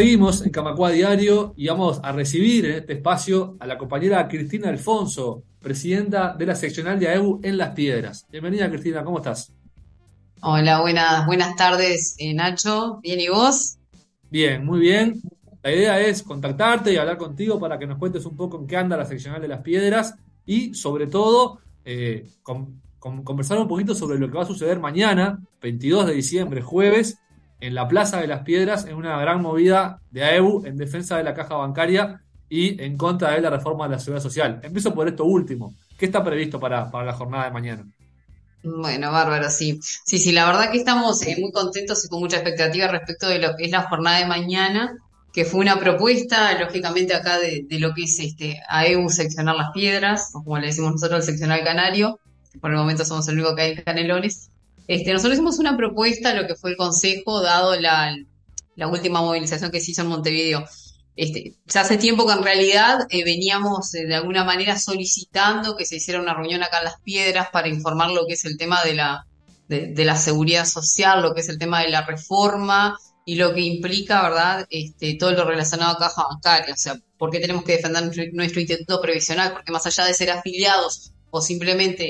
Seguimos 0.00 0.44
en 0.44 0.50
Camacua 0.50 0.90
Diario 0.90 1.54
y 1.56 1.68
vamos 1.68 2.00
a 2.02 2.12
recibir 2.12 2.66
en 2.66 2.72
este 2.72 2.92
espacio 2.92 3.56
a 3.58 3.66
la 3.66 3.78
compañera 3.78 4.28
Cristina 4.28 4.68
Alfonso, 4.68 5.42
presidenta 5.58 6.34
de 6.38 6.44
la 6.44 6.54
seccional 6.54 7.00
de 7.00 7.08
AEU 7.08 7.40
en 7.42 7.56
Las 7.56 7.70
Piedras. 7.70 8.26
Bienvenida 8.30 8.68
Cristina, 8.68 9.02
¿cómo 9.02 9.16
estás? 9.20 9.54
Hola, 10.42 10.82
buenas, 10.82 11.24
buenas 11.24 11.56
tardes, 11.56 12.14
eh, 12.18 12.34
Nacho. 12.34 13.00
¿Bien 13.02 13.20
y 13.20 13.28
vos? 13.30 13.78
Bien, 14.30 14.66
muy 14.66 14.80
bien. 14.80 15.18
La 15.62 15.72
idea 15.72 15.98
es 15.98 16.22
contactarte 16.22 16.92
y 16.92 16.98
hablar 16.98 17.16
contigo 17.16 17.58
para 17.58 17.78
que 17.78 17.86
nos 17.86 17.96
cuentes 17.96 18.26
un 18.26 18.36
poco 18.36 18.60
en 18.60 18.66
qué 18.66 18.76
anda 18.76 18.98
la 18.98 19.06
seccional 19.06 19.40
de 19.40 19.48
Las 19.48 19.62
Piedras 19.62 20.14
y 20.44 20.74
sobre 20.74 21.06
todo 21.06 21.60
eh, 21.86 22.28
con- 22.42 22.82
con- 22.98 23.24
conversar 23.24 23.58
un 23.58 23.66
poquito 23.66 23.94
sobre 23.94 24.18
lo 24.18 24.28
que 24.30 24.36
va 24.36 24.42
a 24.42 24.46
suceder 24.46 24.78
mañana, 24.78 25.40
22 25.62 26.06
de 26.08 26.12
diciembre, 26.12 26.60
jueves, 26.60 27.16
en 27.60 27.74
la 27.74 27.88
Plaza 27.88 28.20
de 28.20 28.26
las 28.26 28.42
Piedras, 28.42 28.86
en 28.86 28.94
una 28.94 29.18
gran 29.18 29.40
movida 29.42 30.00
de 30.10 30.24
AEU 30.24 30.64
en 30.66 30.76
defensa 30.76 31.16
de 31.16 31.24
la 31.24 31.34
caja 31.34 31.56
bancaria 31.56 32.20
y 32.48 32.80
en 32.82 32.96
contra 32.96 33.32
de 33.32 33.40
la 33.40 33.50
reforma 33.50 33.86
de 33.86 33.92
la 33.92 33.98
seguridad 33.98 34.22
social. 34.22 34.60
Empiezo 34.62 34.94
por 34.94 35.08
esto 35.08 35.24
último. 35.24 35.74
¿Qué 35.98 36.06
está 36.06 36.22
previsto 36.22 36.60
para, 36.60 36.90
para 36.90 37.06
la 37.06 37.12
jornada 37.12 37.44
de 37.44 37.50
mañana? 37.50 37.86
Bueno, 38.62 39.12
bárbaro, 39.12 39.48
sí. 39.48 39.78
Sí, 39.80 40.18
sí, 40.18 40.32
la 40.32 40.46
verdad 40.46 40.70
que 40.70 40.78
estamos 40.78 41.22
eh, 41.22 41.36
muy 41.38 41.52
contentos 41.52 42.04
y 42.04 42.08
con 42.08 42.20
mucha 42.20 42.38
expectativa 42.38 42.88
respecto 42.88 43.28
de 43.28 43.38
lo 43.38 43.56
que 43.56 43.66
es 43.66 43.70
la 43.70 43.82
jornada 43.82 44.18
de 44.18 44.26
mañana, 44.26 44.96
que 45.32 45.44
fue 45.44 45.60
una 45.60 45.78
propuesta, 45.78 46.58
lógicamente, 46.58 47.14
acá 47.14 47.38
de, 47.38 47.64
lo 47.78 47.94
que 47.94 48.04
es 48.04 48.18
este 48.18 48.60
AEU 48.68 49.08
seccionar 49.08 49.54
las 49.54 49.70
piedras, 49.72 50.30
o 50.34 50.42
como 50.42 50.58
le 50.58 50.66
decimos 50.66 50.92
nosotros, 50.92 51.20
el 51.20 51.26
seccionar 51.26 51.62
canario. 51.62 52.18
Por 52.60 52.70
el 52.70 52.76
momento 52.76 53.04
somos 53.04 53.28
el 53.28 53.34
único 53.34 53.54
que 53.54 53.62
hay 53.62 53.72
en 53.72 53.82
Canelones. 53.82 54.50
Este, 54.88 55.12
nosotros 55.12 55.34
hicimos 55.34 55.58
una 55.58 55.76
propuesta 55.76 56.34
lo 56.34 56.46
que 56.46 56.54
fue 56.54 56.70
el 56.70 56.76
consejo, 56.76 57.42
dado 57.42 57.78
la, 57.80 58.16
última 58.88 59.20
movilización 59.20 59.70
que 59.70 59.80
se 59.80 59.90
hizo 59.90 60.02
en 60.02 60.08
Montevideo. 60.08 60.64
Este, 61.16 61.56
hace 61.74 61.96
tiempo 61.96 62.26
que 62.26 62.34
en 62.34 62.42
realidad 62.42 63.06
eh, 63.08 63.24
veníamos 63.24 63.94
eh, 63.94 64.06
de 64.06 64.14
alguna 64.14 64.44
manera 64.44 64.78
solicitando 64.78 65.74
que 65.74 65.86
se 65.86 65.96
hiciera 65.96 66.20
una 66.20 66.34
reunión 66.34 66.62
acá 66.62 66.78
en 66.78 66.84
Las 66.84 67.00
Piedras 67.00 67.48
para 67.50 67.68
informar 67.68 68.10
lo 68.10 68.26
que 68.26 68.34
es 68.34 68.44
el 68.44 68.58
tema 68.58 68.84
de 68.84 68.94
la, 68.94 69.26
de, 69.66 70.04
la 70.04 70.16
seguridad 70.16 70.66
social, 70.66 71.22
lo 71.22 71.34
que 71.34 71.40
es 71.40 71.48
el 71.48 71.58
tema 71.58 71.80
de 71.82 71.88
la 71.88 72.02
reforma 72.02 72.98
y 73.24 73.36
lo 73.36 73.54
que 73.54 73.62
implica, 73.62 74.22
¿verdad? 74.22 74.66
Este, 74.70 75.14
todo 75.14 75.32
lo 75.32 75.46
relacionado 75.46 75.96
a 75.96 75.98
caja 75.98 76.22
bancaria. 76.28 76.74
O 76.74 76.76
sea, 76.76 76.96
¿por 77.18 77.30
qué 77.30 77.40
tenemos 77.40 77.64
que 77.64 77.72
defender 77.72 78.04
nuestro, 78.04 78.24
nuestro 78.32 78.60
instituto 78.60 79.00
previsional? 79.00 79.52
Porque 79.54 79.72
más 79.72 79.86
allá 79.86 80.04
de 80.04 80.14
ser 80.14 80.30
afiliados 80.30 81.12
o 81.30 81.40
simplemente 81.40 82.06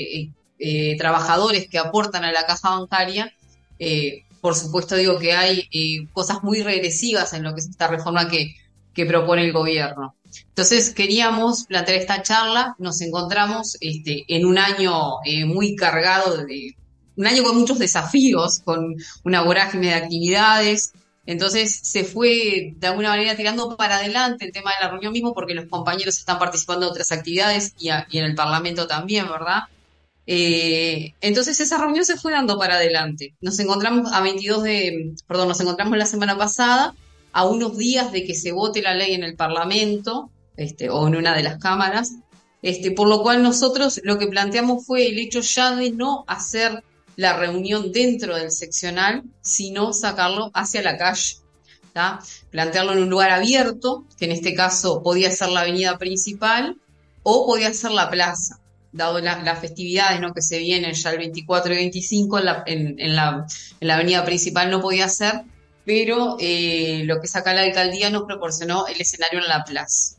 eh, 0.58 0.96
trabajadores 0.96 1.68
que 1.68 1.78
aportan 1.78 2.24
a 2.24 2.32
la 2.32 2.46
caja 2.46 2.70
bancaria, 2.70 3.32
eh, 3.78 4.24
por 4.40 4.54
supuesto 4.54 4.96
digo 4.96 5.18
que 5.18 5.32
hay 5.32 5.68
eh, 5.72 6.06
cosas 6.12 6.42
muy 6.42 6.62
regresivas 6.62 7.32
en 7.32 7.42
lo 7.42 7.54
que 7.54 7.60
es 7.60 7.68
esta 7.68 7.88
reforma 7.88 8.28
que, 8.28 8.54
propone 9.06 9.44
el 9.44 9.52
gobierno. 9.52 10.16
Entonces 10.48 10.88
queríamos 10.88 11.64
plantear 11.64 11.98
esta 11.98 12.22
charla, 12.22 12.74
nos 12.78 13.02
encontramos 13.02 13.76
este, 13.82 14.24
en 14.26 14.46
un 14.46 14.56
año 14.56 15.18
muy 15.44 15.76
cargado, 15.76 16.38
de, 16.46 16.74
un 17.14 17.26
año 17.26 17.42
con 17.42 17.58
muchos 17.58 17.78
desafíos, 17.78 18.60
con 18.64 18.96
una 19.22 19.42
vorágine 19.42 19.88
de 19.88 19.94
actividades, 19.96 20.94
entonces 21.26 21.80
se 21.82 22.04
fue 22.04 22.74
de 22.76 22.86
alguna 22.86 23.10
manera 23.10 23.36
tirando 23.36 23.76
para 23.76 23.96
adelante 23.96 24.44
el 24.46 24.52
tema 24.52 24.70
de 24.70 24.84
la 24.84 24.90
reunión 24.90 25.12
mismo 25.12 25.34
porque 25.34 25.54
los 25.54 25.66
compañeros 25.66 26.16
están 26.16 26.38
participando 26.38 26.86
en 26.86 26.92
otras 26.92 27.10
actividades 27.10 27.74
y, 27.78 27.88
y 27.88 28.18
en 28.18 28.24
el 28.24 28.34
Parlamento 28.34 28.86
también, 28.86 29.28
¿verdad? 29.28 29.64
Eh, 30.26 31.14
entonces 31.20 31.60
esa 31.60 31.78
reunión 31.78 32.04
se 32.04 32.16
fue 32.16 32.32
dando 32.32 32.58
para 32.58 32.76
adelante. 32.76 33.34
Nos 33.40 33.58
encontramos 33.60 34.12
a 34.12 34.20
22 34.20 34.62
de, 34.62 35.14
perdón, 35.26 35.48
nos 35.48 35.60
encontramos 35.60 35.96
la 35.96 36.06
semana 36.06 36.36
pasada 36.36 36.94
a 37.32 37.44
unos 37.46 37.76
días 37.76 38.12
de 38.12 38.24
que 38.24 38.34
se 38.34 38.52
vote 38.52 38.82
la 38.82 38.94
ley 38.94 39.14
en 39.14 39.22
el 39.22 39.36
Parlamento, 39.36 40.30
este, 40.56 40.90
o 40.90 41.06
en 41.06 41.16
una 41.16 41.36
de 41.36 41.42
las 41.42 41.58
cámaras, 41.58 42.14
este, 42.62 42.90
por 42.90 43.08
lo 43.08 43.22
cual 43.22 43.42
nosotros 43.42 44.00
lo 44.02 44.18
que 44.18 44.26
planteamos 44.26 44.84
fue 44.84 45.06
el 45.06 45.18
hecho 45.18 45.40
ya 45.40 45.76
de 45.76 45.92
no 45.92 46.24
hacer 46.26 46.82
la 47.14 47.36
reunión 47.36 47.92
dentro 47.92 48.36
del 48.36 48.50
seccional, 48.50 49.22
sino 49.42 49.92
sacarlo 49.92 50.50
hacia 50.54 50.82
la 50.82 50.98
calle. 50.98 51.36
¿tá? 51.92 52.20
Plantearlo 52.50 52.92
en 52.92 53.04
un 53.04 53.10
lugar 53.10 53.30
abierto, 53.30 54.04
que 54.18 54.24
en 54.24 54.32
este 54.32 54.54
caso 54.54 55.02
podía 55.02 55.30
ser 55.30 55.50
la 55.50 55.60
avenida 55.60 55.96
principal 55.98 56.76
o 57.22 57.46
podía 57.46 57.72
ser 57.72 57.92
la 57.92 58.10
plaza 58.10 58.60
dado 58.96 59.20
la, 59.20 59.42
las 59.42 59.60
festividades 59.60 60.20
que 60.34 60.42
se 60.42 60.58
vienen 60.58 60.94
ya 60.94 61.10
el 61.10 61.18
24 61.18 61.72
y 61.72 61.76
25 61.76 62.38
en 62.38 62.44
la, 62.44 62.62
en, 62.66 62.98
en 62.98 63.14
la, 63.14 63.46
en 63.80 63.88
la 63.88 63.94
avenida 63.94 64.24
principal 64.24 64.70
no 64.70 64.80
podía 64.80 65.08
ser, 65.08 65.42
pero 65.84 66.36
eh, 66.40 67.02
lo 67.04 67.20
que 67.20 67.28
saca 67.28 67.54
la 67.54 67.62
alcaldía 67.62 68.10
nos 68.10 68.24
proporcionó 68.24 68.86
el 68.86 69.00
escenario 69.00 69.38
en 69.38 69.48
la 69.48 69.64
plaza. 69.64 70.16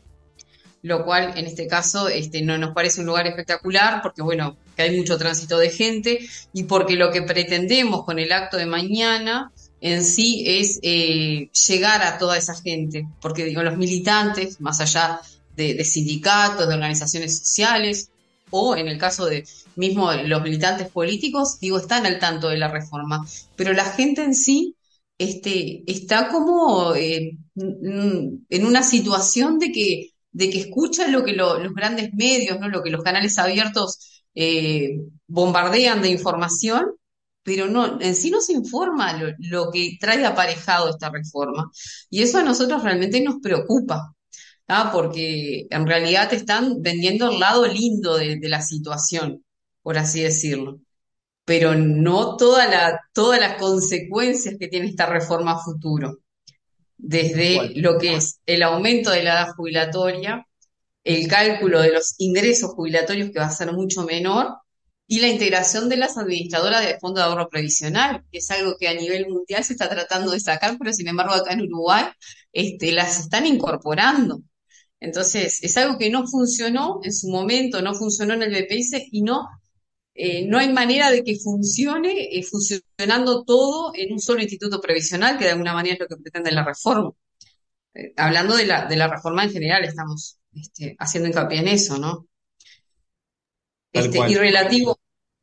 Lo 0.84 1.04
cual 1.04 1.34
en 1.36 1.48
este 1.48 1.68
caso 1.68 2.08
este, 2.08 2.42
no 2.42 2.58
nos 2.58 2.74
parece 2.74 3.02
un 3.02 3.08
lugar 3.08 3.28
espectacular 3.28 4.02
porque 4.02 4.22
bueno, 4.22 4.56
que 4.76 4.84
hay 4.84 4.96
mucho 4.96 5.18
tránsito 5.18 5.58
de 5.58 5.70
gente 5.70 6.20
y 6.54 6.64
porque 6.64 6.96
lo 6.96 7.12
que 7.12 7.24
pretendemos 7.24 8.06
con 8.06 8.20
el 8.20 8.32
acto 8.32 8.58
de 8.58 8.68
mañana 8.68 9.52
en 9.82 10.04
sí 10.04 10.44
es 10.48 10.80
eh, 10.84 11.50
llegar 11.68 12.04
a 12.04 12.18
toda 12.18 12.38
esa 12.38 12.56
gente, 12.56 13.06
porque 13.22 13.44
digo, 13.44 13.62
los 13.64 13.78
militantes, 13.78 14.62
más 14.62 14.80
allá 14.80 15.20
de 15.56 15.84
sindicatos, 15.84 16.68
de 16.68 16.76
organizaciones 16.76 17.40
sociales, 17.40 18.12
o 18.50 18.76
en 18.76 18.88
el 18.88 18.98
caso 18.98 19.26
de 19.26 19.48
mismo 19.76 20.12
los 20.14 20.42
militantes 20.42 20.90
políticos, 20.90 21.60
digo, 21.60 21.78
están 21.78 22.06
al 22.06 22.20
tanto 22.20 22.50
de 22.50 22.58
la 22.58 22.70
reforma, 22.70 23.26
pero 23.56 23.74
la 23.74 23.86
gente 23.86 24.24
en 24.24 24.36
sí 24.36 24.76
este, 25.18 25.84
está 25.92 26.30
como 26.30 26.96
eh, 26.96 27.38
en 27.56 28.66
una 28.66 28.84
situación 28.84 29.60
de 29.60 29.72
que, 29.72 30.12
de 30.32 30.50
que 30.50 30.60
escucha 30.60 31.08
lo 31.08 31.24
que 31.24 31.34
lo, 31.34 31.60
los 31.60 31.74
grandes 31.74 32.14
medios, 32.14 32.60
¿no? 32.60 32.70
lo 32.70 32.84
que 32.84 32.92
los 32.92 33.04
canales 33.04 33.38
abiertos 33.40 34.24
eh, 34.36 35.00
bombardean 35.28 36.02
de 36.02 36.10
información, 36.10 36.86
pero 37.44 37.68
no, 37.68 38.00
en 38.02 38.16
sí 38.16 38.30
no 38.30 38.42
se 38.42 38.54
informa 38.54 39.20
lo 39.40 39.72
que 39.72 39.98
trae 40.00 40.26
aparejado 40.26 40.90
esta 40.90 41.10
reforma. 41.10 41.72
Y 42.10 42.22
eso 42.22 42.40
a 42.40 42.44
nosotros 42.44 42.84
realmente 42.84 43.22
nos 43.22 43.38
preocupa. 43.42 44.14
¿Ah? 44.68 44.90
porque 44.92 45.68
en 45.70 45.88
realidad 45.88 46.30
te 46.30 46.36
están 46.36 46.82
vendiendo 46.82 47.30
el 47.30 47.40
lado 47.40 47.68
lindo 47.68 48.18
de, 48.18 48.38
de, 48.38 48.50
la 48.50 48.62
situación, 48.62 49.44
por 49.82 49.98
así 49.98 50.22
decirlo, 50.22 50.80
pero 51.46 51.76
no 51.76 52.38
toda 52.38 52.68
la, 52.68 53.02
todas 53.14 53.40
las 53.40 53.58
consecuencias 53.58 54.56
que 54.60 54.68
tiene 54.68 54.88
esta 54.88 55.06
reforma 55.06 55.54
a 55.54 55.64
futuro, 55.64 56.20
desde 56.98 57.74
lo 57.76 57.98
que 57.98 58.16
es 58.16 58.42
el 58.46 58.64
aumento 58.64 59.12
de 59.12 59.24
la 59.24 59.34
edad 59.34 59.56
jubilatoria, 59.56 60.46
el 61.04 61.28
cálculo 61.28 61.82
de 61.82 61.94
los 61.94 62.16
ingresos 62.18 62.72
jubilatorios 62.72 63.32
que 63.32 63.40
va 63.40 63.46
a 63.46 63.52
ser 63.52 63.72
mucho 63.72 64.04
menor, 64.04 64.58
y 65.08 65.22
la 65.22 65.30
integración 65.30 65.88
de 65.88 65.96
las 65.96 66.18
administradoras 66.18 66.86
de 66.86 67.00
fondo 67.00 67.22
de 67.22 67.28
ahorro 67.28 67.50
previsional, 67.50 68.26
que 68.30 68.40
es 68.40 68.52
algo 68.52 68.76
que 68.78 68.90
a 68.90 68.94
nivel 68.94 69.28
mundial 69.30 69.64
se 69.64 69.74
está 69.74 69.88
tratando 69.88 70.32
de 70.32 70.40
sacar, 70.42 70.78
pero 70.78 70.92
sin 70.92 71.08
embargo 71.08 71.34
acá 71.34 71.54
en 71.54 71.62
Uruguay 71.62 72.06
este, 72.52 72.92
las 72.92 73.20
están 73.20 73.46
incorporando. 73.46 74.42
Entonces, 75.00 75.64
es 75.64 75.78
algo 75.78 75.98
que 75.98 76.10
no 76.10 76.26
funcionó 76.28 77.00
en 77.04 77.14
su 77.14 77.30
momento, 77.30 77.82
no 77.82 77.94
funcionó 77.94 78.34
en 78.34 78.44
el 78.44 78.52
BPS 78.52 79.08
y 79.12 79.22
no, 79.22 79.48
eh, 80.16 80.46
no 80.48 80.58
hay 80.58 80.74
manera 80.74 81.12
de 81.12 81.24
que 81.24 81.38
funcione 81.38 82.30
eh, 82.32 82.44
funcionando 82.44 83.44
todo 83.44 83.92
en 83.94 84.14
un 84.14 84.20
solo 84.20 84.42
instituto 84.42 84.82
previsional, 84.82 85.38
que 85.38 85.46
de 85.46 85.52
alguna 85.52 85.74
manera 85.74 85.94
es 85.94 86.00
lo 86.00 86.08
que 86.08 86.18
pretende 86.18 86.52
la 86.52 86.66
reforma. 86.66 87.12
Eh, 87.94 88.14
hablando 88.18 88.56
de 88.56 88.66
la, 88.66 88.86
de 88.88 88.96
la 88.96 89.08
reforma 89.08 89.44
en 89.44 89.52
general, 89.52 89.84
estamos 89.84 90.40
este, 90.54 90.96
haciendo 91.00 91.30
hincapié 91.30 91.60
en 91.60 91.68
eso, 91.68 91.98
¿no? 92.00 92.28
Este, 93.92 94.20
y 94.30 94.36
relativo, 94.36 95.00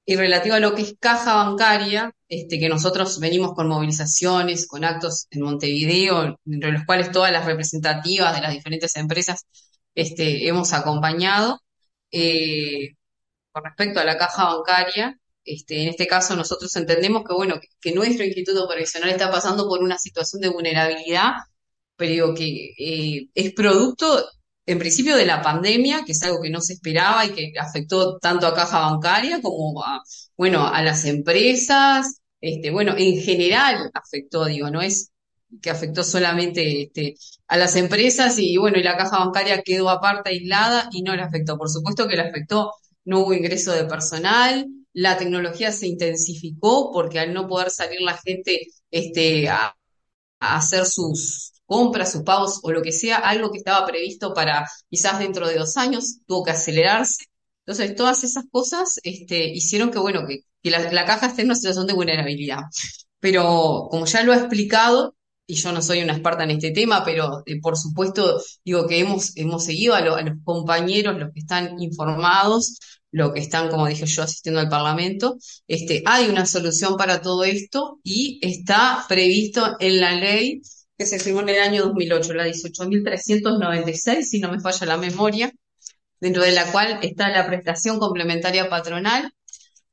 y 0.06 0.16
relativo 0.16 0.54
a 0.54 0.60
lo 0.60 0.74
que 0.74 0.82
es 0.82 0.94
caja 1.00 1.34
bancaria, 1.34 2.12
este, 2.28 2.58
que 2.58 2.68
nosotros 2.68 3.18
venimos 3.20 3.54
con 3.54 3.68
movilizaciones, 3.68 4.66
con 4.66 4.84
actos 4.84 5.26
en 5.30 5.42
Montevideo, 5.42 6.38
entre 6.46 6.72
los 6.72 6.84
cuales 6.84 7.10
todas 7.10 7.32
las 7.32 7.46
representativas 7.46 8.34
de 8.34 8.42
las 8.42 8.52
diferentes 8.52 8.96
empresas 8.96 9.46
este, 9.94 10.48
hemos 10.48 10.72
acompañado. 10.72 11.60
Eh, 12.10 12.94
con 13.52 13.64
respecto 13.64 14.00
a 14.00 14.04
la 14.04 14.18
caja 14.18 14.46
bancaria, 14.46 15.18
este, 15.44 15.82
en 15.82 15.88
este 15.90 16.06
caso 16.06 16.36
nosotros 16.36 16.74
entendemos 16.76 17.24
que, 17.26 17.34
bueno, 17.34 17.60
que, 17.80 17.92
nuestro 17.94 18.24
instituto 18.24 18.68
previsional 18.68 19.10
está 19.10 19.30
pasando 19.30 19.68
por 19.68 19.82
una 19.82 19.98
situación 19.98 20.42
de 20.42 20.48
vulnerabilidad, 20.48 21.32
pero 21.96 22.34
que 22.34 22.74
eh, 22.78 23.28
es 23.34 23.52
producto 23.54 24.26
en 24.66 24.78
principio 24.78 25.16
de 25.16 25.26
la 25.26 25.42
pandemia, 25.42 26.04
que 26.04 26.12
es 26.12 26.22
algo 26.22 26.40
que 26.42 26.50
no 26.50 26.60
se 26.60 26.74
esperaba 26.74 27.24
y 27.26 27.30
que 27.32 27.52
afectó 27.58 28.18
tanto 28.18 28.46
a 28.46 28.54
caja 28.54 28.80
bancaria 28.80 29.40
como 29.42 29.82
a, 29.84 30.02
bueno, 30.36 30.66
a 30.66 30.82
las 30.82 31.04
empresas, 31.04 32.20
este, 32.40 32.70
bueno, 32.70 32.94
en 32.96 33.20
general 33.20 33.90
afectó, 33.94 34.46
digo, 34.46 34.70
no 34.70 34.80
es 34.82 35.10
que 35.62 35.70
afectó 35.70 36.02
solamente 36.02 36.82
este, 36.82 37.14
a 37.48 37.56
las 37.56 37.76
empresas 37.76 38.38
y 38.38 38.56
bueno, 38.56 38.78
y 38.78 38.82
la 38.82 38.96
caja 38.96 39.18
bancaria 39.18 39.62
quedó 39.62 39.88
aparte, 39.90 40.30
aislada 40.30 40.88
y 40.92 41.02
no 41.02 41.14
le 41.14 41.22
afectó. 41.22 41.56
Por 41.58 41.70
supuesto 41.70 42.08
que 42.08 42.16
le 42.16 42.22
afectó, 42.22 42.72
no 43.04 43.20
hubo 43.20 43.34
ingreso 43.34 43.72
de 43.72 43.84
personal, 43.84 44.66
la 44.92 45.16
tecnología 45.18 45.72
se 45.72 45.86
intensificó 45.88 46.90
porque 46.92 47.18
al 47.20 47.34
no 47.34 47.46
poder 47.48 47.70
salir 47.70 48.00
la 48.00 48.16
gente 48.18 48.66
este, 48.90 49.48
a, 49.48 49.76
a 50.40 50.56
hacer 50.56 50.86
sus, 50.86 51.53
compras, 51.66 52.12
sus 52.12 52.22
pagos 52.22 52.60
o 52.62 52.70
lo 52.72 52.82
que 52.82 52.92
sea, 52.92 53.16
algo 53.18 53.50
que 53.50 53.58
estaba 53.58 53.86
previsto 53.86 54.34
para 54.34 54.68
quizás 54.90 55.18
dentro 55.18 55.48
de 55.48 55.56
dos 55.56 55.76
años, 55.76 56.18
tuvo 56.26 56.44
que 56.44 56.52
acelerarse. 56.52 57.26
Entonces, 57.66 57.96
todas 57.96 58.24
esas 58.24 58.44
cosas 58.50 59.00
este, 59.02 59.48
hicieron 59.48 59.90
que, 59.90 59.98
bueno, 59.98 60.26
que, 60.26 60.70
la, 60.70 61.04
caja 61.04 61.26
esté 61.26 61.42
en 61.42 61.48
una 61.48 61.54
situación 61.54 61.86
de 61.86 61.94
vulnerabilidad. 61.94 62.60
Pero 63.20 63.88
como 63.90 64.06
ya 64.06 64.22
lo 64.22 64.32
ha 64.32 64.36
explicado, 64.36 65.16
y 65.46 65.54
yo 65.56 65.72
no 65.72 65.82
soy 65.82 66.02
una 66.02 66.12
experta 66.14 66.44
en 66.44 66.52
este 66.52 66.70
tema, 66.70 67.04
pero 67.04 67.42
eh, 67.46 67.60
por 67.60 67.76
supuesto 67.76 68.40
digo 68.64 68.86
que 68.86 68.98
hemos, 69.00 69.36
hemos 69.36 69.64
seguido 69.64 69.94
a, 69.94 70.00
los 70.00 70.38
compañeros, 70.42 71.18
los 71.18 71.32
que 71.32 71.40
están 71.40 71.80
informados, 71.80 72.78
los 73.10 73.32
que 73.32 73.40
están, 73.40 73.70
como 73.70 73.86
dije 73.86 74.06
yo, 74.06 74.22
asistiendo 74.22 74.60
al 74.60 74.68
Parlamento. 74.68 75.36
Este, 75.68 76.02
hay 76.06 76.28
una 76.28 76.46
solución 76.46 76.96
para 76.96 77.20
todo 77.22 77.44
esto 77.44 78.00
y 78.02 78.40
está 78.42 79.04
previsto 79.08 79.76
en 79.80 80.00
la 80.00 80.12
ley 80.16 80.62
que 80.96 81.06
se 81.06 81.18
firmó 81.18 81.40
en 81.40 81.50
el 81.50 81.60
año 81.60 81.84
2008, 81.84 82.34
la 82.34 82.46
18.396, 82.46 84.22
si 84.22 84.40
no 84.40 84.50
me 84.50 84.60
falla 84.60 84.86
la 84.86 84.96
memoria, 84.96 85.52
dentro 86.20 86.42
de 86.42 86.52
la 86.52 86.70
cual 86.70 86.98
está 87.02 87.30
la 87.30 87.46
prestación 87.46 87.98
complementaria 87.98 88.68
patronal. 88.68 89.32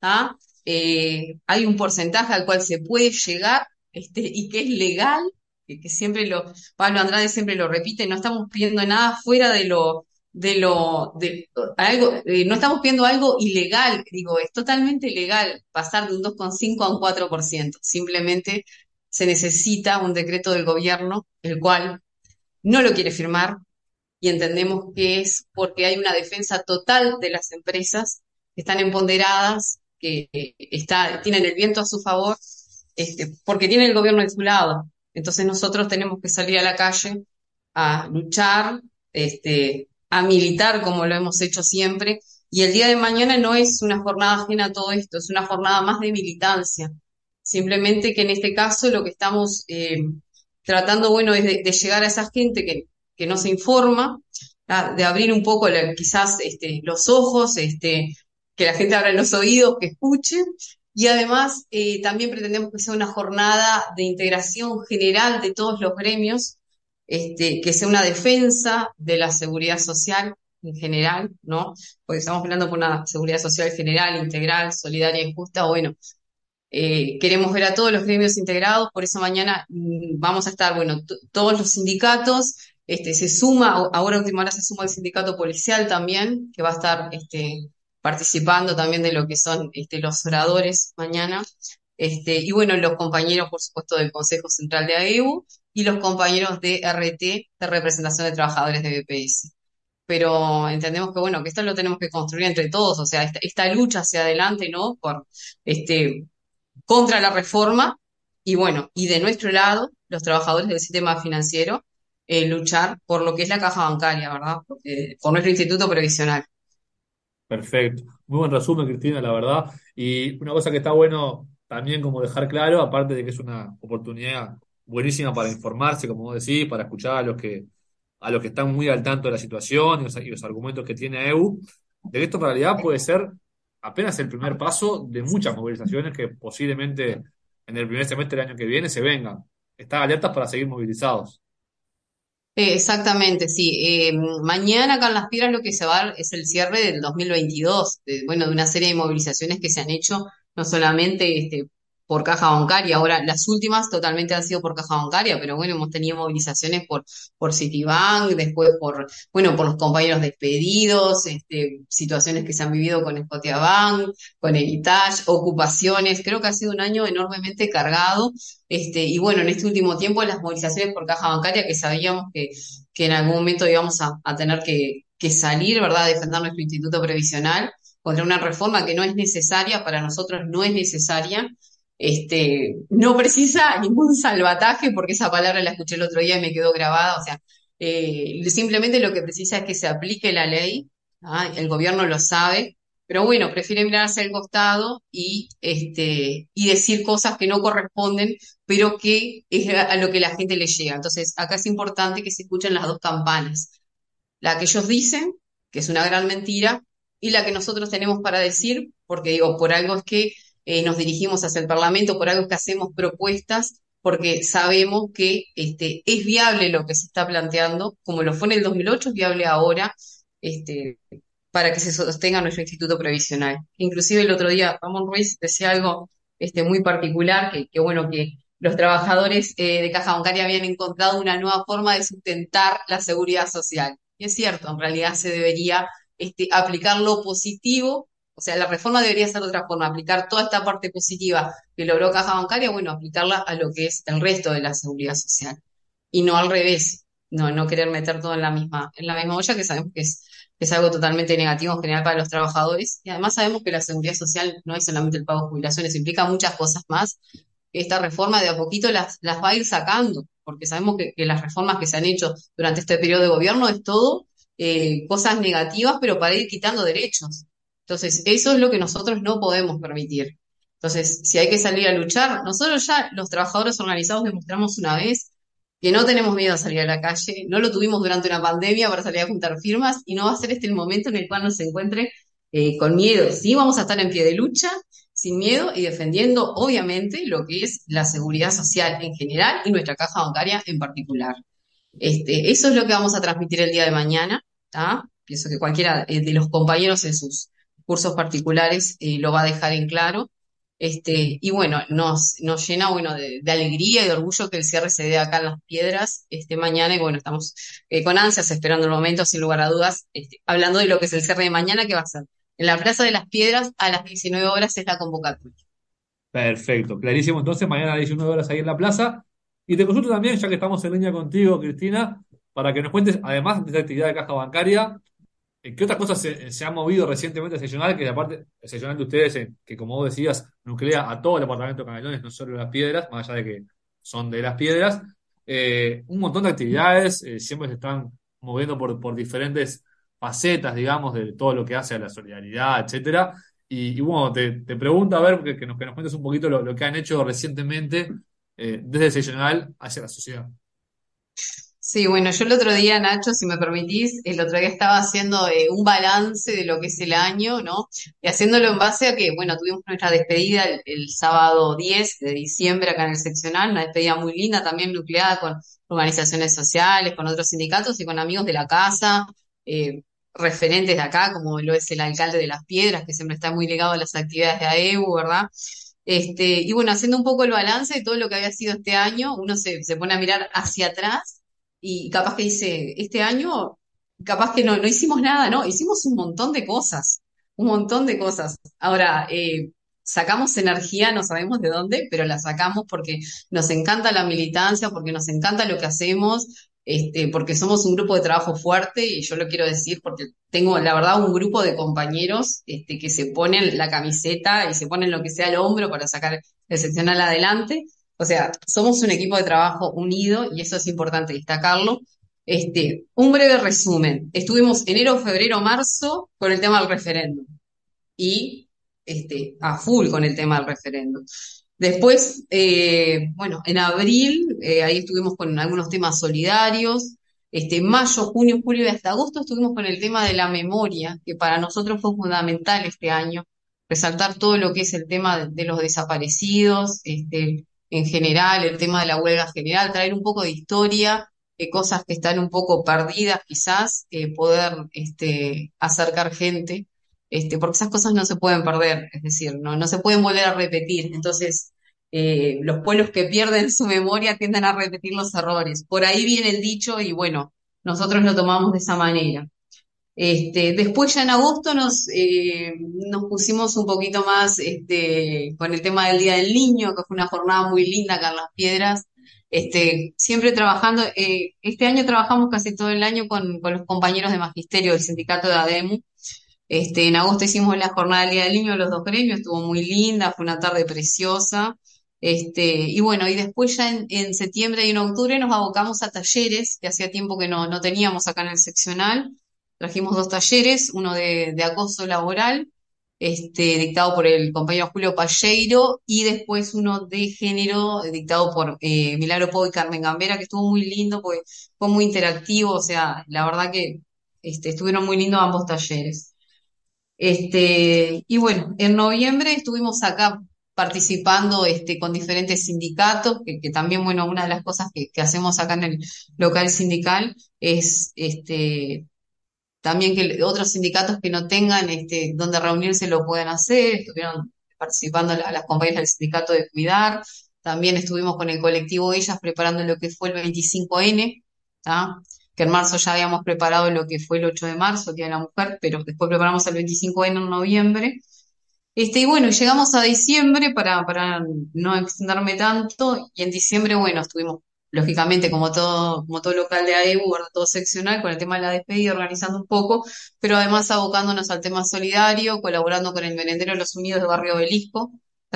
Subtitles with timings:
[0.01, 0.35] ¿ah?
[0.65, 5.23] Eh, hay un porcentaje al cual se puede llegar este, y que es legal
[5.67, 6.43] que, siempre lo,
[6.75, 11.49] Pablo Andrade siempre lo repite, no estamos pidiendo nada fuera de lo, de lo, de
[11.77, 16.83] algo, eh, no estamos pidiendo algo ilegal, digo, es totalmente legal pasar de un 2,5
[16.83, 18.65] a un 4%, simplemente
[19.11, 22.01] se necesita un decreto del gobierno, el cual
[22.63, 23.57] no lo quiere firmar,
[24.19, 28.21] y entendemos que es porque hay una defensa total de las empresas
[28.55, 30.29] que están empoderadas, que
[31.23, 32.37] tienen el viento a su favor,
[32.95, 34.89] este, porque tiene el gobierno de su lado.
[35.13, 37.23] Entonces nosotros tenemos que salir a la calle
[37.73, 38.81] a luchar,
[39.11, 42.19] este, a militar como lo hemos hecho siempre.
[42.49, 45.45] Y el día de mañana no es una jornada ajena a todo esto, es una
[45.45, 46.91] jornada más de militancia.
[47.51, 49.97] Simplemente que en este caso lo que estamos eh,
[50.63, 52.85] tratando, bueno, es de, llegar a esa gente que,
[53.17, 54.21] que no se informa,
[54.95, 55.67] de abrir un poco
[55.97, 58.15] quizás este, los ojos, este,
[58.55, 60.37] que la gente abra los oídos, que escuche
[60.93, 65.93] y además eh, también pretendemos que sea una jornada de integración general de todos los
[65.93, 66.57] gremios,
[67.05, 71.73] este, que sea una defensa de la seguridad social en general, ¿no?
[72.05, 75.65] Porque estamos hablando por una seguridad social general, integral, solidaria y justa.
[75.65, 75.95] Bueno,
[76.71, 80.75] eh, queremos ver a todos los gremios integrados, por eso mañana mm, vamos a estar,
[80.75, 81.01] bueno,
[81.31, 82.55] todos los sindicatos,
[82.87, 86.73] este, se suma, ahora última hora se suma el sindicato policial también, que va a
[86.73, 87.69] estar este,
[88.01, 91.43] participando también de lo que son este, los oradores mañana.
[91.97, 96.59] Este, y bueno, los compañeros, por supuesto, del Consejo Central de AEU y los compañeros
[96.59, 97.21] de RT,
[97.59, 99.53] de representación de trabajadores de BPS.
[100.05, 103.73] Pero entendemos que, bueno, que esto lo tenemos que construir entre todos, o sea, esta,
[103.73, 104.95] lucha hacia adelante, ¿no?
[105.01, 105.27] Por,
[105.65, 106.25] este,
[106.91, 107.97] contra la reforma
[108.43, 111.85] y, bueno, y de nuestro lado, los trabajadores del sistema financiero,
[112.27, 114.57] eh, luchar por lo que es la caja bancaria, ¿verdad?
[115.21, 116.43] por nuestro instituto previsional.
[117.47, 118.03] Perfecto.
[118.27, 119.71] Muy buen resumen, Cristina, la verdad.
[119.95, 123.73] Y una cosa que está bueno también como dejar claro, aparte de que es una
[123.79, 127.67] oportunidad buenísima para informarse, como vos decís, para escuchar a los que,
[128.19, 131.29] a los que están muy al tanto de la situación y los, argumentos que tiene
[131.29, 131.57] EU,
[132.03, 133.31] de que esto en realidad puede ser
[133.81, 137.21] apenas el primer paso de muchas movilizaciones que posiblemente
[137.67, 139.43] en el primer semestre del año que viene se vengan.
[139.77, 141.41] Están alertas para seguir movilizados.
[142.55, 143.79] Exactamente, sí.
[143.81, 144.13] Eh,
[144.43, 147.01] mañana acá en Las Piedras lo que se va a dar es el cierre del
[147.01, 150.25] 2022, de, bueno, de una serie de movilizaciones que se han hecho,
[150.55, 151.67] no solamente este,
[152.11, 152.97] por caja bancaria.
[152.97, 157.05] Ahora, las últimas totalmente han sido por caja bancaria, pero bueno, hemos tenido movilizaciones por,
[157.37, 163.01] por Citibank, después por, bueno, por los compañeros despedidos, este, situaciones que se han vivido
[163.01, 164.09] con Scotiabank,
[164.41, 166.21] con Heritage, ocupaciones.
[166.21, 168.33] Creo que ha sido un año enormemente cargado.
[168.67, 172.49] Este, y bueno, en este último tiempo las movilizaciones por caja bancaria que sabíamos que,
[172.93, 177.01] que en algún momento íbamos a, tener que, que salir, ¿verdad?, a defender nuestro instituto
[177.01, 181.47] previsional contra una reforma que no es necesaria, para nosotros no es necesaria,
[182.01, 186.51] este, no precisa ningún salvataje, porque esa palabra la escuché el otro día y me
[186.51, 187.39] quedó grabada, o sea,
[187.79, 190.89] eh, simplemente lo que precisa es que se aplique la ley,
[191.21, 191.51] ¿ah?
[191.55, 197.37] el gobierno lo sabe, pero bueno, prefiere mirarse al costado y, este, y decir cosas
[197.37, 200.95] que no corresponden, pero que es a lo que la gente le llega.
[200.95, 203.81] Entonces, acá es importante que se escuchen las dos campanas,
[204.39, 205.33] la que ellos dicen,
[205.71, 206.83] que es una gran mentira,
[207.19, 210.33] y la que nosotros tenemos para decir, porque digo, por algo es que
[210.65, 216.01] eh, nos dirigimos hacia el Parlamento, por algo que hacemos propuestas, porque sabemos que este,
[216.05, 219.45] es viable lo que se está planteando, como lo fue en el 2008, es viable
[219.45, 219.95] ahora,
[220.41, 220.97] este,
[221.51, 223.59] para que se sostenga nuestro instituto previsional.
[223.77, 228.75] Inclusive el otro día Ramón Ruiz decía algo este, muy particular, que, bueno, que los
[228.75, 233.97] trabajadores eh, de caja bancaria habían encontrado una nueva forma de sustentar la seguridad social.
[234.17, 235.87] Y es cierto, en realidad se debería
[236.51, 238.07] aplicar lo positivo
[238.41, 241.85] o sea, la reforma debería ser de otra forma, aplicar toda esta parte positiva que
[241.85, 245.61] logró Caja Bancaria, bueno, aplicarla a lo que es el resto de la seguridad social.
[246.09, 249.35] Y no al revés, no, no querer meter todo en la misma, en la misma
[249.35, 250.25] olla, que sabemos que es,
[250.57, 252.99] es algo totalmente negativo en general para los trabajadores.
[253.03, 256.25] Y además sabemos que la seguridad social no es solamente el pago de jubilaciones, implica
[256.25, 257.19] muchas cosas más.
[257.73, 261.41] esta reforma de a poquito las, las va a ir sacando, porque sabemos que, las
[261.41, 264.25] reformas que se han hecho durante este periodo de gobierno es todo
[264.57, 267.45] eh, cosas negativas, pero para ir quitando derechos.
[267.91, 270.37] Entonces, eso es lo que nosotros no podemos permitir.
[270.75, 275.33] Entonces, si hay que salir a luchar, nosotros ya los trabajadores organizados demostramos una vez
[275.81, 278.87] que no tenemos miedo a salir a la calle, no lo tuvimos durante una pandemia
[278.89, 281.27] para salir a juntar firmas y no va a ser este el momento en el
[281.27, 282.13] cual nos encuentre
[282.53, 283.29] eh, con miedo.
[283.33, 284.71] Sí, vamos a estar en pie de lucha,
[285.11, 289.95] sin miedo y defendiendo, obviamente, lo que es la seguridad social en general y nuestra
[289.97, 291.35] caja bancaria en particular.
[291.99, 294.45] Este, eso es lo que vamos a transmitir el día de mañana.
[295.25, 297.51] Pienso que cualquiera eh, de los compañeros en sus
[297.85, 300.29] cursos particulares eh, lo va a dejar en claro.
[300.79, 304.89] Este, y bueno, nos, nos llena bueno, de, alegría y de orgullo que el cierre
[304.89, 306.95] se dé acá en Las Piedras este, mañana.
[306.95, 307.53] Y bueno, estamos
[307.89, 311.05] eh, con ansias esperando el momento, sin lugar a dudas, este, hablando de lo que
[311.05, 312.23] es el cierre de mañana, que va a ser
[312.61, 315.65] en la Plaza de las Piedras a las 19 horas es la convocatoria.
[316.31, 317.39] Perfecto, clarísimo.
[317.39, 319.25] Entonces, mañana a las 19 horas ahí en la plaza.
[319.65, 322.23] Y te consulto también, ya que estamos en línea contigo, Cristina,
[322.53, 325.01] para que nos cuentes, además de esta actividad de caja bancaria,
[325.61, 327.97] ¿qué otras cosas se, han movido recientemente seccional?
[327.97, 331.83] Que aparte, seccional de ustedes, eh, que como vos decías, nuclea a todo el departamento
[331.83, 333.63] de Canelones, no solo las piedras, más allá de que
[334.01, 335.01] son de las piedras.
[335.45, 339.83] Eh, un montón de actividades, siempre se están moviendo por, por diferentes
[340.19, 343.33] facetas, digamos, de todo lo que hace a la solidaridad, etcétera.
[343.67, 346.61] Y, bueno, te, te, pregunto a ver que, nos, que nos cuentes un poquito lo,
[346.61, 348.11] lo que han hecho recientemente
[348.57, 350.47] desde seccional hacia la sociedad.
[351.83, 355.47] Sí, bueno, yo el otro día, Nacho, si me permitís, el otro día estaba haciendo
[355.47, 357.87] eh, un balance de lo que es el año, ¿no?
[358.21, 362.91] Y haciéndolo en base a que, bueno, tuvimos nuestra despedida el, sábado 10 de diciembre
[362.91, 365.55] acá en el seccional, una despedida muy linda, también nucleada con
[365.87, 369.25] organizaciones sociales, con otros sindicatos y con amigos de la casa,
[369.65, 370.03] eh,
[370.35, 373.67] referentes de acá, como lo es el alcalde de Las Piedras, que siempre está muy
[373.67, 375.47] ligado a las actividades de AEU, ¿verdad?
[376.05, 378.95] Este, y bueno, haciendo un poco el balance de todo lo que había sido este
[378.95, 381.40] año, uno se, se pone a mirar hacia atrás
[381.81, 383.77] y capaz que dice, este año,
[384.23, 387.21] capaz que no, no hicimos nada, no, hicimos un montón de cosas,
[387.55, 388.57] un montón de cosas.
[388.79, 389.71] Ahora, eh,
[390.03, 393.19] sacamos energía, no sabemos de dónde, pero la sacamos porque
[393.49, 398.15] nos encanta la militancia, porque nos encanta lo que hacemos, este, porque somos un grupo
[398.15, 401.75] de trabajo fuerte, y yo lo quiero decir porque tengo, la verdad, un grupo de
[401.75, 405.89] compañeros este, que se ponen la camiseta y se ponen lo que sea al hombro
[405.89, 407.85] para sacar el seccional adelante.
[408.21, 412.01] O sea, somos un equipo de trabajo unido y eso es importante destacarlo.
[412.45, 414.29] Este, un breve resumen.
[414.31, 417.47] Estuvimos enero, febrero, marzo con el tema del referéndum
[418.15, 418.69] y
[419.05, 421.25] este, a full con el tema del referéndum.
[421.79, 427.15] Después, eh, bueno, en abril, eh, ahí estuvimos con algunos temas solidarios.
[427.51, 431.33] Este, mayo, junio, julio y hasta agosto estuvimos con el tema de la memoria, que
[431.33, 433.45] para nosotros fue fundamental este año,
[433.89, 439.01] resaltar todo lo que es el tema de, los desaparecidos, este, en general, el tema
[439.01, 442.83] de la huelga general, traer un poco de historia, eh, cosas que están un poco
[442.83, 446.87] perdidas quizás, eh, poder este, acercar gente,
[447.29, 450.45] este, porque esas cosas no se pueden perder, es decir, no, no se pueden volver
[450.45, 451.11] a repetir.
[451.13, 451.73] Entonces,
[452.11, 455.85] eh, los pueblos que pierden su memoria tienden a repetir los errores.
[455.87, 459.47] Por ahí viene el dicho y bueno, nosotros lo tomamos de esa manera.
[460.15, 465.81] Este, después ya en agosto nos, eh, nos pusimos un poquito más este, con el
[465.81, 469.03] tema del Día del Niño, que fue una jornada muy linda acá en Las Piedras.
[469.49, 474.31] Este, siempre trabajando, eh, este año trabajamos casi todo el año con, con, los compañeros
[474.31, 476.01] de magisterio del sindicato de ADEMU.
[476.69, 479.83] Este, en agosto hicimos la jornada del Día del Niño, los dos gremios, estuvo muy
[479.85, 481.75] linda, fue una tarde preciosa.
[482.21, 486.11] Este, y bueno, y después ya en, en, septiembre y en octubre nos abocamos a
[486.11, 489.31] talleres, que hacía tiempo que no, no teníamos acá en el seccional.
[489.81, 492.69] Trajimos dos talleres, uno de, acoso laboral,
[493.17, 499.17] este, dictado por el compañero Julio Palleiro, y después uno de género, dictado por eh,
[499.17, 501.41] Milagro Pau y Carmen Gambera, que estuvo muy lindo, porque
[501.79, 504.01] fue muy interactivo, o sea, la verdad que
[504.43, 506.35] este, estuvieron muy lindos ambos talleres.
[507.17, 510.41] Este, y bueno, en noviembre estuvimos acá
[510.75, 515.57] participando este, con diferentes sindicatos, que, también, bueno, una de las cosas que, que, hacemos
[515.59, 515.99] acá en el
[516.37, 519.07] local sindical es este,
[519.81, 525.33] también que otros sindicatos que no tengan este, donde reunirse lo puedan hacer, estuvieron participando
[525.33, 527.23] a las compañías del sindicato de cuidar,
[527.61, 531.43] también estuvimos con el colectivo Ellas preparando lo que fue el 25N,
[532.55, 535.31] que en marzo ya habíamos preparado lo que fue el 8 de marzo, Día de
[535.31, 538.19] la Mujer, pero después preparamos el 25N en noviembre.
[538.95, 541.41] Este, y bueno, llegamos a diciembre para, para
[541.73, 546.95] no extenderme tanto, y en diciembre, bueno, estuvimos lógicamente, como todo, como todo local de
[546.95, 547.21] AEU,
[547.53, 550.05] todo seccional, con el tema de la despedida, organizando un poco,
[550.39, 554.57] pero además abocándonos al tema solidario, colaborando con el merendero de los Unidos de Barrio
[554.57, 555.11] Belisco,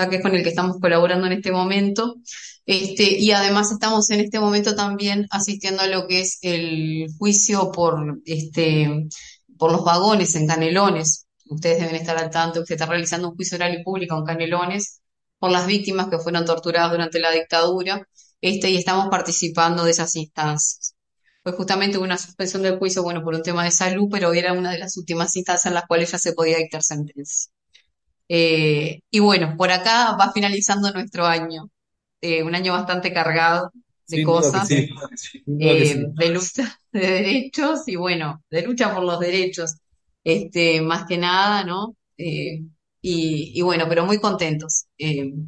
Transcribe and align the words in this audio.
que 0.10 0.18
es 0.18 0.22
con 0.22 0.36
el 0.36 0.44
que 0.44 0.50
estamos 0.50 0.78
colaborando 0.80 1.28
en 1.28 1.34
este 1.34 1.52
momento. 1.52 2.16
Este, 2.66 3.04
y 3.20 3.32
además 3.32 3.72
estamos 3.72 4.10
en 4.10 4.22
este 4.22 4.40
momento 4.40 4.76
también 4.76 5.28
asistiendo 5.30 5.84
a 5.84 5.88
lo 5.88 6.08
que 6.08 6.22
es 6.22 6.40
el 6.42 7.08
juicio 7.18 7.72
por, 7.72 8.20
este, 8.26 9.08
por 9.58 9.72
los 9.72 9.84
vagones 9.84 10.36
en 10.36 10.48
Canelones. 10.48 11.28
Ustedes 11.48 11.80
deben 11.80 11.96
estar 11.96 12.18
al 12.18 12.30
tanto 12.30 12.62
que 12.62 12.68
se 12.68 12.74
está 12.74 12.86
realizando 12.88 13.30
un 13.30 13.36
juicio 13.36 13.56
oral 13.58 13.76
y 13.80 13.84
público 13.84 14.18
en 14.18 14.26
Canelones 14.26 15.02
por 15.40 15.52
las 15.52 15.68
víctimas 15.68 16.08
que 16.08 16.18
fueron 16.20 16.46
torturadas 16.46 16.92
durante 16.92 17.20
la 17.20 17.32
dictadura, 17.32 18.08
este, 18.42 18.70
y 18.70 18.78
estamos 18.78 19.08
participando 19.10 19.84
de 19.84 19.92
esas 19.92 20.16
instancias. 20.16 20.96
Pues 21.44 21.56
justamente 21.56 21.98
hubo 21.98 22.06
una 22.06 22.18
suspensión 22.18 22.64
del 22.64 22.78
juicio, 22.80 23.04
bueno, 23.04 23.24
por 23.24 23.36
un 23.36 23.44
tema 23.44 23.64
de 23.64 23.72
salud, 23.72 24.08
pero 24.12 24.34
era 24.34 24.54
una 24.54 24.72
de 24.72 24.80
las 24.80 24.98
últimas 24.98 25.36
instancias 25.36 25.68
en 25.68 25.76
las 25.76 25.86
cuales 25.86 26.12
ya 26.12 26.18
se 26.18 26.34
podía 26.34 26.58
dictar 26.58 26.82
sentencia. 26.84 27.52
Eh, 28.28 29.02
y 29.12 29.20
bueno, 29.20 29.56
por 29.58 29.72
acá 29.72 30.16
va 30.20 30.32
finalizando 30.34 30.92
nuestro 30.92 31.26
año, 31.26 31.70
eh, 32.22 32.42
un 32.44 32.56
año 32.56 32.74
bastante 32.74 33.14
cargado 33.14 33.72
de 34.08 34.24
cosas, 34.24 34.70
eh, 34.72 34.88
de 35.46 36.30
lucha 36.30 36.80
de 36.92 37.00
derechos 37.00 37.88
y 37.88 37.96
bueno, 37.96 38.44
de 38.50 38.64
lucha 38.64 38.94
por 38.94 39.04
los 39.04 39.20
derechos, 39.20 39.76
este, 40.24 40.82
más 40.82 41.06
que 41.08 41.18
nada, 41.18 41.64
¿no? 41.64 41.96
Y, 43.08 43.62
bueno, 43.62 43.86
pero 43.88 44.04
muy 44.06 44.20
contentos. 44.20 44.88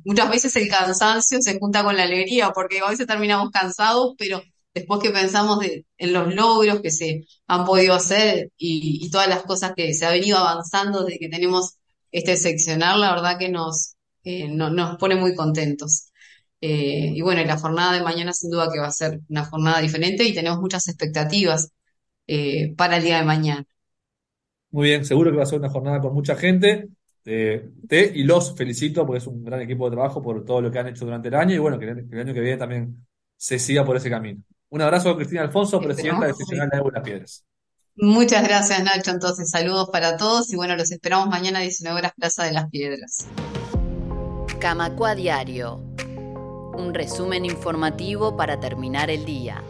muchas 0.06 0.30
veces 0.30 0.56
el 0.58 0.70
cansancio 0.70 1.42
se 1.42 1.58
junta 1.58 1.84
con 1.84 1.98
la 1.98 2.04
alegría, 2.04 2.52
porque 2.54 2.80
a 2.86 2.90
veces 2.90 3.08
terminamos 3.08 3.50
cansados, 3.50 4.14
pero 4.18 4.44
después 4.76 5.02
que 5.02 5.10
pensamos 5.10 5.66
en 5.98 6.14
los 6.14 6.36
logros 6.36 6.82
que 6.82 6.92
se 6.92 7.26
han 7.48 7.66
podido 7.66 7.96
hacer 7.96 8.52
y, 8.58 9.10
todas 9.10 9.28
las 9.28 9.42
cosas 9.42 9.74
que 9.76 9.96
se 9.96 10.06
ha 10.06 10.12
venido 10.12 10.38
avanzando 10.38 11.04
desde 11.04 11.18
que 11.18 11.30
tenemos 11.30 11.78
este 12.12 12.38
seccionar, 12.38 12.98
la 12.98 13.16
verdad 13.16 13.40
que 13.40 13.50
nos, 13.50 13.96
eh, 14.24 14.48
nos 14.50 14.98
pone 14.98 15.16
muy 15.16 15.34
contentos. 15.34 16.12
Eh, 16.62 17.12
y 17.16 17.22
bueno, 17.22 17.44
la 17.44 17.58
jornada 17.58 17.94
de 17.94 18.04
mañana 18.04 18.34
sin 18.34 18.52
duda 18.52 18.70
que 18.72 18.80
va 18.80 18.88
a 18.88 18.92
ser 18.92 19.22
una 19.30 19.46
jornada 19.46 19.82
diferente 19.82 20.24
y 20.24 20.34
tenemos 20.36 20.60
muchas 20.60 20.88
expectativas 20.88 21.72
eh, 22.28 22.76
para 22.76 22.98
el 22.98 23.04
día 23.04 23.18
de 23.18 23.26
mañana. 23.26 23.66
Muy 24.70 24.90
bien, 24.90 25.06
seguro 25.06 25.32
que 25.32 25.38
va 25.38 25.44
a 25.44 25.48
ser 25.48 25.60
una 25.60 25.70
jornada 25.70 26.02
con 26.02 26.14
mucha 26.14 26.36
gente. 26.36 26.90
Te 27.28 28.12
y 28.16 28.24
los 28.24 28.56
felicito 28.56 29.06
porque 29.06 29.18
es 29.18 29.28
un 29.28 29.44
gran 29.44 29.60
equipo 29.62 29.90
de 29.90 29.96
trabajo 29.98 30.22
por 30.22 30.46
todo 30.46 30.62
lo 30.62 30.72
que 30.72 30.80
han 30.80 30.88
hecho 30.88 31.04
durante 31.04 31.28
el 31.28 31.36
año 31.36 31.56
y 31.56 31.58
bueno, 31.58 31.78
que 31.78 31.90
el, 31.90 32.20
año 32.20 32.34
que 32.34 32.40
viene 32.40 32.56
también 32.56 33.06
se 33.36 33.60
siga 33.60 33.84
por 33.84 33.98
ese 33.98 34.10
camino. 34.10 34.42
Un 34.70 34.82
abrazo 34.82 35.10
a 35.10 35.18
Cristina 35.18 35.42
Alfonso, 35.42 35.82
presidenta 35.82 36.28
de 36.28 36.34
Seccional 36.34 36.70
de 36.70 36.92
Las 36.92 37.04
Piedras. 37.04 37.46
Muchas 37.98 38.44
gracias, 38.44 38.82
Nacho. 38.84 39.12
Entonces, 39.12 39.50
saludos 39.50 39.90
para 39.92 40.16
todos 40.16 40.54
y 40.54 40.56
bueno, 40.56 40.78
los 40.78 40.92
esperamos 40.92 41.28
mañana 41.28 41.60
a 41.60 41.64
19 41.64 42.00
horas, 42.00 42.14
Plaza 42.16 42.46
de 42.46 42.54
las 42.54 42.70
Piedras. 42.70 43.28
Camacua 44.60 45.16
Diario. 45.16 45.78
Un 46.78 46.94
resumen 46.94 47.44
informativo 47.44 48.38
para 48.38 48.60
terminar 48.60 49.10
el 49.10 49.26
día. 49.26 49.64